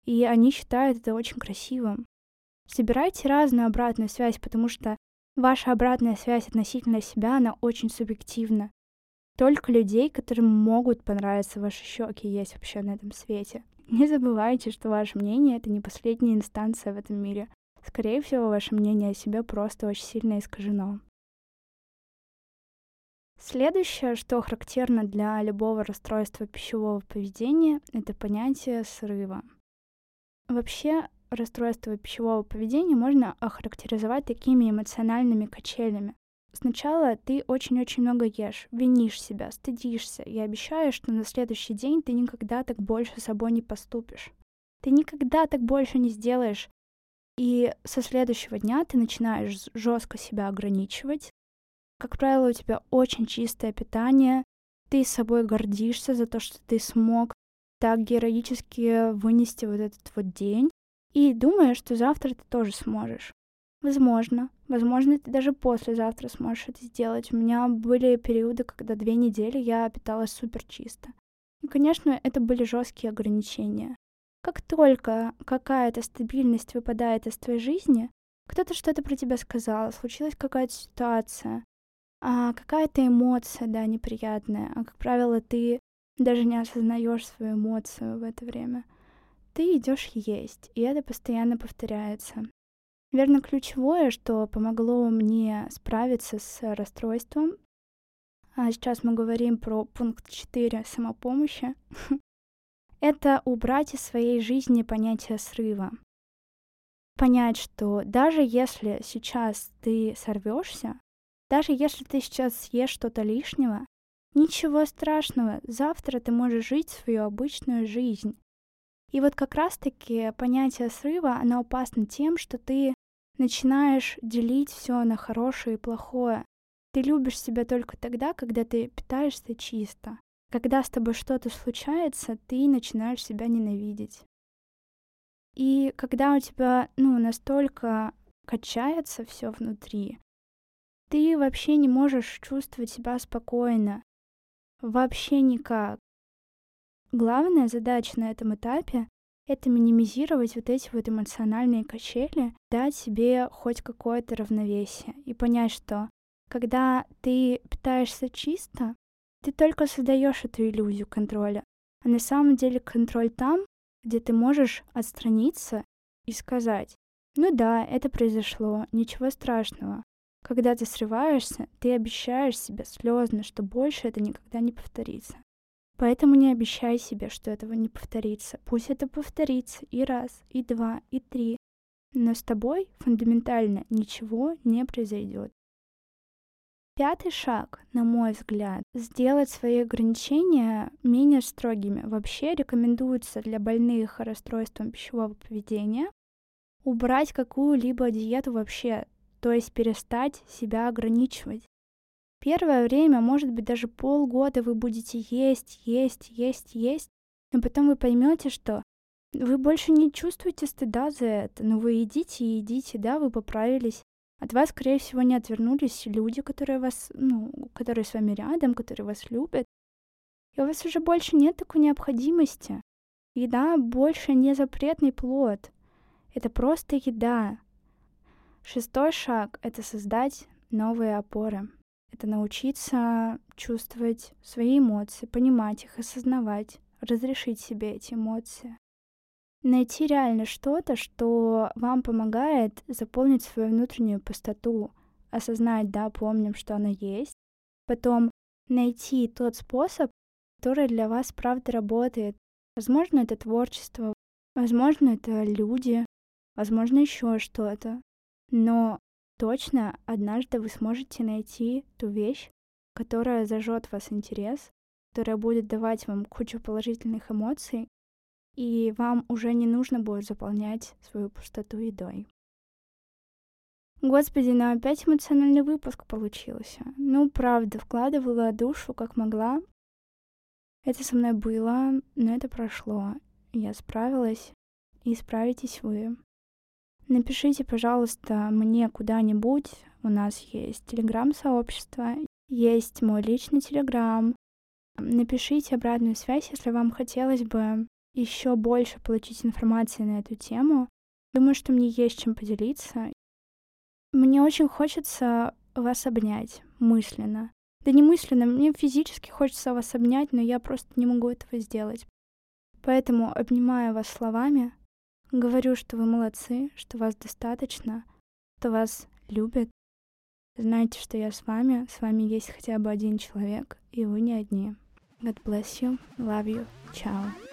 и 0.05 0.23
они 0.23 0.51
считают 0.51 0.99
это 0.99 1.13
очень 1.13 1.37
красивым. 1.37 2.05
Собирайте 2.67 3.27
разную 3.27 3.67
обратную 3.67 4.09
связь, 4.09 4.39
потому 4.39 4.67
что 4.67 4.96
ваша 5.37 5.71
обратная 5.71 6.15
связь 6.15 6.47
относительно 6.47 7.01
себя, 7.01 7.37
она 7.37 7.55
очень 7.61 7.89
субъективна. 7.89 8.71
Только 9.37 9.71
людей, 9.71 10.09
которым 10.09 10.47
могут 10.47 11.03
понравиться 11.03 11.61
ваши 11.61 11.83
щеки, 11.85 12.27
есть 12.27 12.55
вообще 12.55 12.81
на 12.81 12.95
этом 12.95 13.11
свете. 13.11 13.63
Не 13.87 14.07
забывайте, 14.07 14.71
что 14.71 14.89
ваше 14.89 15.17
мнение— 15.17 15.57
это 15.59 15.69
не 15.69 15.79
последняя 15.79 16.33
инстанция 16.33 16.93
в 16.93 16.97
этом 16.97 17.17
мире. 17.17 17.47
Скорее 17.85 18.21
всего, 18.21 18.49
ваше 18.49 18.75
мнение 18.75 19.11
о 19.11 19.13
себе 19.13 19.43
просто 19.43 19.87
очень 19.87 20.03
сильно 20.03 20.39
искажено. 20.39 20.99
Следующее, 23.39 24.15
что 24.15 24.41
характерно 24.41 25.03
для 25.03 25.41
любого 25.43 25.83
расстройства 25.83 26.47
пищевого 26.47 27.01
поведения, 27.01 27.79
это 27.93 28.15
понятие 28.15 28.83
срыва. 28.83 29.43
Вообще, 30.49 31.07
расстройство 31.29 31.97
пищевого 31.97 32.43
поведения 32.43 32.95
можно 32.95 33.35
охарактеризовать 33.39 34.25
такими 34.25 34.69
эмоциональными 34.69 35.45
качелями. 35.45 36.15
Сначала 36.53 37.15
ты 37.17 37.43
очень-очень 37.47 38.01
много 38.01 38.25
ешь, 38.25 38.67
винишь 38.71 39.21
себя, 39.21 39.51
стыдишься 39.51 40.23
и 40.23 40.39
обещаешь, 40.39 40.95
что 40.95 41.11
на 41.11 41.23
следующий 41.23 41.73
день 41.73 42.01
ты 42.01 42.13
никогда 42.13 42.63
так 42.63 42.77
больше 42.77 43.21
собой 43.21 43.51
не 43.51 43.61
поступишь. 43.61 44.31
Ты 44.81 44.91
никогда 44.91 45.45
так 45.45 45.61
больше 45.61 45.99
не 45.99 46.09
сделаешь. 46.09 46.69
И 47.37 47.71
со 47.83 48.01
следующего 48.01 48.57
дня 48.57 48.83
ты 48.85 48.97
начинаешь 48.97 49.69
жестко 49.73 50.17
себя 50.17 50.47
ограничивать. 50.47 51.29
Как 51.99 52.17
правило, 52.17 52.49
у 52.49 52.53
тебя 52.53 52.81
очень 52.89 53.27
чистое 53.27 53.71
питание, 53.71 54.43
ты 54.89 55.03
с 55.03 55.09
собой 55.09 55.45
гордишься 55.45 56.15
за 56.15 56.25
то, 56.25 56.39
что 56.39 56.59
ты 56.65 56.79
смог 56.79 57.33
так 57.79 58.03
героически 58.03 59.11
вынести 59.11 59.65
вот 59.65 59.79
этот 59.79 60.11
вот 60.15 60.33
день, 60.33 60.71
и 61.17 61.33
думаешь, 61.33 61.77
что 61.77 61.95
завтра 61.95 62.35
ты 62.35 62.43
тоже 62.47 62.71
сможешь. 62.75 63.33
Возможно. 63.81 64.51
Возможно, 64.67 65.17
ты 65.17 65.31
даже 65.31 65.51
послезавтра 65.51 66.27
сможешь 66.27 66.69
это 66.69 66.85
сделать. 66.85 67.33
У 67.33 67.37
меня 67.37 67.67
были 67.67 68.17
периоды, 68.17 68.63
когда 68.63 68.93
две 68.93 69.15
недели 69.15 69.57
я 69.57 69.89
питалась 69.89 70.31
супер 70.31 70.63
чисто. 70.65 71.09
И, 71.63 71.67
конечно, 71.67 72.19
это 72.21 72.39
были 72.39 72.63
жесткие 72.63 73.09
ограничения. 73.09 73.95
Как 74.43 74.61
только 74.61 75.33
какая-то 75.43 76.03
стабильность 76.03 76.75
выпадает 76.75 77.25
из 77.25 77.35
твоей 77.39 77.59
жизни, 77.59 78.11
кто-то 78.47 78.75
что-то 78.75 79.01
про 79.01 79.15
тебя 79.15 79.37
сказал, 79.37 79.91
случилась 79.91 80.35
какая-то 80.35 80.73
ситуация, 80.73 81.63
а 82.21 82.53
какая-то 82.53 83.05
эмоция, 83.05 83.67
да, 83.67 83.87
неприятная, 83.87 84.71
а, 84.75 84.83
как 84.83 84.95
правило, 84.97 85.41
ты 85.41 85.79
даже 86.19 86.45
не 86.45 86.61
осознаешь 86.61 87.27
свою 87.27 87.55
эмоцию 87.55 88.19
в 88.19 88.23
это 88.23 88.45
время. 88.45 88.83
Ты 89.57 89.75
идешь 89.77 90.11
есть, 90.13 90.69
и 90.75 90.81
это 90.81 91.01
постоянно 91.01 91.57
повторяется. 91.57 92.43
Наверное, 93.11 93.41
ключевое, 93.41 94.11
что 94.11 94.45
помогло 94.45 95.09
мне 95.09 95.67
справиться 95.71 96.37
с 96.37 96.59
расстройством, 96.75 97.53
а 98.55 98.71
сейчас 98.71 99.03
мы 99.03 99.15
говорим 99.15 99.57
про 99.57 99.83
пункт 99.85 100.29
4 100.29 100.83
самопомощи, 100.85 101.73
это 102.99 103.41
убрать 103.45 103.95
из 103.95 104.01
своей 104.01 104.41
жизни 104.41 104.83
понятие 104.83 105.39
срыва. 105.39 105.89
Понять, 107.17 107.57
что 107.57 108.03
даже 108.05 108.43
если 108.43 109.01
сейчас 109.03 109.71
ты 109.81 110.13
сорвешься, 110.15 110.99
даже 111.49 111.71
если 111.71 112.03
ты 112.03 112.21
сейчас 112.21 112.55
съешь 112.55 112.91
что-то 112.91 113.23
лишнего, 113.23 113.87
ничего 114.35 114.85
страшного, 114.85 115.61
завтра 115.63 116.19
ты 116.19 116.31
можешь 116.31 116.67
жить 116.67 116.89
свою 116.89 117.23
обычную 117.23 117.87
жизнь. 117.87 118.37
И 119.11 119.21
вот 119.21 119.35
как 119.35 119.55
раз-таки 119.55 120.31
понятие 120.37 120.89
срыва, 120.89 121.35
оно 121.35 121.59
опасно 121.59 122.05
тем, 122.05 122.37
что 122.37 122.57
ты 122.57 122.93
начинаешь 123.37 124.17
делить 124.21 124.69
все 124.69 125.03
на 125.03 125.15
хорошее 125.15 125.75
и 125.75 125.79
плохое. 125.79 126.43
Ты 126.93 127.01
любишь 127.01 127.39
себя 127.39 127.63
только 127.65 127.97
тогда, 127.97 128.33
когда 128.33 128.65
ты 128.65 128.87
питаешься 128.87 129.55
чисто. 129.55 130.19
Когда 130.51 130.81
с 130.83 130.89
тобой 130.89 131.13
что-то 131.13 131.49
случается, 131.49 132.37
ты 132.47 132.67
начинаешь 132.67 133.23
себя 133.23 133.47
ненавидеть. 133.47 134.25
И 135.55 135.93
когда 135.95 136.35
у 136.35 136.39
тебя, 136.39 136.89
ну, 136.97 137.17
настолько 137.17 138.13
качается 138.45 139.25
все 139.25 139.51
внутри, 139.51 140.19
ты 141.09 141.37
вообще 141.37 141.77
не 141.77 141.87
можешь 141.87 142.39
чувствовать 142.41 142.89
себя 142.89 143.17
спокойно. 143.19 144.03
Вообще 144.81 145.41
никак. 145.41 145.99
Главная 147.11 147.67
задача 147.67 148.19
на 148.19 148.31
этом 148.31 148.53
этапе— 148.55 149.07
это 149.47 149.69
минимизировать 149.69 150.55
вот 150.55 150.69
эти 150.69 150.89
вот 150.91 151.07
эмоциональные 151.07 151.85
качели, 151.85 152.53
дать 152.69 152.95
себе 152.95 153.47
хоть 153.51 153.81
какое-то 153.81 154.35
равновесие 154.35 155.13
и 155.25 155.33
понять, 155.33 155.71
что 155.71 156.09
когда 156.49 157.05
ты 157.21 157.61
питаешься 157.69 158.29
чисто, 158.29 158.95
ты 159.43 159.51
только 159.51 159.87
создаешь 159.87 160.43
эту 160.43 160.67
иллюзию 160.67 161.07
контроля. 161.07 161.63
А 162.03 162.09
на 162.09 162.19
самом 162.19 162.55
деле 162.55 162.79
контроль 162.79 163.29
там, 163.29 163.65
где 164.03 164.19
ты 164.19 164.33
можешь 164.33 164.83
отстраниться 164.93 165.85
и 166.25 166.31
сказать, 166.31 166.95
ну 167.35 167.55
да, 167.55 167.85
это 167.85 168.09
произошло, 168.09 168.85
ничего 168.91 169.29
страшного. 169.29 170.03
Когда 170.43 170.75
ты 170.75 170.85
срываешься, 170.85 171.67
ты 171.79 171.93
обещаешь 171.93 172.59
себе 172.59 172.83
слезно, 172.85 173.43
что 173.43 173.63
больше 173.63 174.07
это 174.07 174.21
никогда 174.21 174.59
не 174.59 174.71
повторится. 174.71 175.37
Поэтому 175.97 176.35
не 176.35 176.51
обещай 176.51 176.99
себе, 176.99 177.29
что 177.29 177.49
этого 177.49 177.73
не 177.73 177.89
повторится. 177.89 178.59
Пусть 178.65 178.89
это 178.89 179.07
повторится 179.07 179.85
и 179.89 180.03
раз, 180.03 180.43
и 180.49 180.63
два, 180.63 181.01
и 181.09 181.19
три. 181.19 181.57
Но 182.13 182.33
с 182.33 182.43
тобой 182.43 182.87
фундаментально 182.99 183.85
ничего 183.89 184.55
не 184.63 184.85
произойдет. 184.85 185.51
Пятый 186.95 187.31
шаг, 187.31 187.81
на 187.93 188.03
мой 188.03 188.31
взгляд, 188.31 188.81
сделать 188.95 189.49
свои 189.49 189.81
ограничения 189.81 190.91
менее 191.03 191.41
строгими. 191.41 192.01
Вообще 192.01 192.55
рекомендуется 192.55 193.41
для 193.41 193.59
больных 193.59 194.19
расстройством 194.19 194.91
пищевого 194.91 195.35
поведения 195.35 196.09
убрать 196.83 197.33
какую-либо 197.33 198.09
диету 198.11 198.53
вообще, 198.53 199.05
то 199.41 199.51
есть 199.51 199.73
перестать 199.73 200.41
себя 200.47 200.87
ограничивать. 200.87 201.63
Первое 202.39 202.83
время, 202.83 203.19
может 203.19 203.51
быть, 203.51 203.65
даже 203.65 203.87
полгода 203.87 204.61
вы 204.61 204.75
будете 204.75 205.19
есть, 205.29 205.81
есть, 205.85 206.29
есть, 206.29 206.75
есть, 206.75 207.09
но 207.51 207.61
потом 207.61 207.87
вы 207.87 207.95
поймете, 207.95 208.49
что 208.49 208.83
вы 209.33 209.57
больше 209.57 209.91
не 209.91 210.11
чувствуете 210.11 210.67
стыда 210.67 211.11
за 211.11 211.25
это, 211.25 211.63
но 211.63 211.79
вы 211.79 211.93
едите 211.93 212.45
и 212.45 212.57
едите, 212.57 212.97
да, 212.97 213.19
вы 213.19 213.29
поправились. 213.29 214.03
От 214.39 214.53
вас, 214.53 214.69
скорее 214.69 214.99
всего, 214.99 215.23
не 215.23 215.35
отвернулись 215.35 216.05
люди, 216.05 216.41
которые 216.41 216.79
вас, 216.79 217.09
ну, 217.13 217.51
которые 217.73 218.05
с 218.05 218.13
вами 218.13 218.33
рядом, 218.33 218.75
которые 218.75 219.07
вас 219.07 219.31
любят. 219.31 219.65
И 220.55 220.61
у 220.61 220.65
вас 220.65 220.85
уже 220.85 220.99
больше 220.99 221.35
нет 221.35 221.55
такой 221.55 221.81
необходимости. 221.81 222.81
Еда 223.33 223.77
больше 223.77 224.33
не 224.33 224.53
запретный 224.53 225.11
плод. 225.11 225.71
Это 226.33 226.49
просто 226.49 226.95
еда. 226.95 227.57
Шестой 228.63 229.11
шаг— 229.11 229.59
это 229.61 229.81
создать 229.81 230.47
новые 230.69 231.17
опоры. 231.17 231.69
Это 232.11 232.27
научиться 232.27 233.39
чувствовать 233.55 234.33
свои 234.41 234.79
эмоции, 234.79 235.25
понимать 235.25 235.83
их, 235.83 235.97
осознавать, 235.99 236.79
разрешить 237.01 237.59
себе 237.59 237.93
эти 237.95 238.13
эмоции 238.13 238.77
найти 239.63 240.07
реально 240.07 240.45
что-то, 240.45 240.95
что 240.95 241.71
вам 241.75 242.01
помогает 242.01 242.83
заполнить 242.87 243.43
свою 243.43 243.69
внутреннюю 243.69 244.21
пустоту, 244.21 244.91
осознать, 245.29 245.89
да, 245.91 246.09
помним, 246.09 246.55
что 246.55 246.75
она 246.75 246.89
есть, 246.89 247.33
потом 247.85 248.31
найти 248.69 249.27
тот 249.27 249.55
способ, 249.55 250.11
который 250.59 250.87
для 250.87 251.07
вас 251.07 251.31
правда 251.31 251.71
работает. 251.71 252.35
Возможно, 252.75 253.19
это 253.19 253.35
творчество, 253.35 254.13
возможно, 254.55 255.09
это 255.09 255.43
люди, 255.43 256.05
возможно, 256.55 256.99
еще 256.99 257.39
что-то. 257.39 258.01
Но 258.51 258.99
точно 259.37 259.97
однажды 260.05 260.59
вы 260.59 260.69
сможете 260.69 261.23
найти 261.23 261.85
ту 261.97 262.07
вещь, 262.07 262.51
которая 262.93 263.45
зажжет 263.45 263.91
вас 263.91 264.11
интерес, 264.11 264.71
которая 265.11 265.37
будет 265.37 265.67
давать 265.67 266.07
вам 266.07 266.25
кучу 266.25 266.59
положительных 266.59 267.31
эмоций, 267.31 267.87
и 268.55 268.93
вам 268.97 269.25
уже 269.29 269.53
не 269.53 269.67
нужно 269.67 269.99
будет 269.99 270.25
заполнять 270.25 270.95
свою 271.01 271.29
пустоту 271.29 271.77
едой. 271.77 272.27
Господи, 274.01 274.49
ну 274.49 274.71
опять 274.71 275.07
эмоциональный 275.07 275.63
выпуск 275.63 276.05
получился. 276.05 276.83
Ну, 276.97 277.29
правда, 277.29 277.79
вкладывала 277.79 278.51
душу 278.51 278.93
как 278.93 279.15
могла. 279.15 279.59
Это 280.83 281.03
со 281.03 281.15
мной 281.15 281.33
было, 281.33 281.93
но 282.15 282.35
это 282.35 282.47
прошло. 282.47 283.15
Я 283.53 283.73
справилась, 283.73 284.53
и 285.03 285.15
справитесь 285.15 285.81
вы. 285.81 286.15
Напишите, 287.07 287.63
пожалуйста, 287.63 288.49
мне 288.51 288.89
куда-нибудь. 288.89 289.71
У 290.03 290.09
нас 290.09 290.39
есть 290.39 290.85
телеграм-сообщество, 290.85 292.15
есть 292.49 293.01
мой 293.01 293.21
личный 293.21 293.61
телеграм. 293.61 294.35
Напишите 294.97 295.75
обратную 295.75 296.15
связь, 296.15 296.49
если 296.51 296.71
вам 296.71 296.91
хотелось 296.91 297.43
бы 297.43 297.87
еще 298.13 298.55
больше 298.55 298.99
получить 299.01 299.45
информации 299.45 300.03
на 300.03 300.19
эту 300.19 300.35
тему. 300.35 300.89
Думаю, 301.33 301.55
что 301.55 301.71
мне 301.71 301.87
есть 301.89 302.23
чем 302.23 302.35
поделиться. 302.35 303.11
Мне 304.11 304.41
очень 304.41 304.67
хочется 304.67 305.53
вас 305.75 306.07
обнять 306.07 306.63
мысленно. 306.79 307.51
Да 307.85 307.91
не 307.91 308.01
мысленно, 308.01 308.45
мне 308.45 308.73
физически 308.73 309.29
хочется 309.29 309.73
вас 309.73 309.95
обнять, 309.95 310.33
но 310.33 310.41
я 310.41 310.59
просто 310.59 310.87
не 310.95 311.05
могу 311.05 311.29
этого 311.29 311.59
сделать. 311.59 312.05
Поэтому 312.81 313.31
обнимаю 313.31 313.93
вас 313.93 314.07
словами, 314.07 314.73
говорю, 315.31 315.75
что 315.75 315.97
вы 315.97 316.05
молодцы, 316.05 316.71
что 316.75 316.97
вас 316.97 317.15
достаточно, 317.15 318.05
что 318.59 318.71
вас 318.71 319.07
любят. 319.29 319.69
Знайте, 320.57 320.99
что 320.99 321.17
я 321.17 321.31
с 321.31 321.45
вами, 321.45 321.85
с 321.89 322.01
вами 322.01 322.23
есть 322.23 322.49
хотя 322.49 322.79
бы 322.79 322.89
один 322.89 323.17
человек, 323.17 323.77
и 323.91 324.05
вы 324.05 324.21
не 324.21 324.33
одни. 324.33 324.75
God 325.21 325.41
bless 325.43 325.81
you, 325.81 325.99
love 326.17 326.45
you, 326.45 326.65
ciao. 326.93 327.46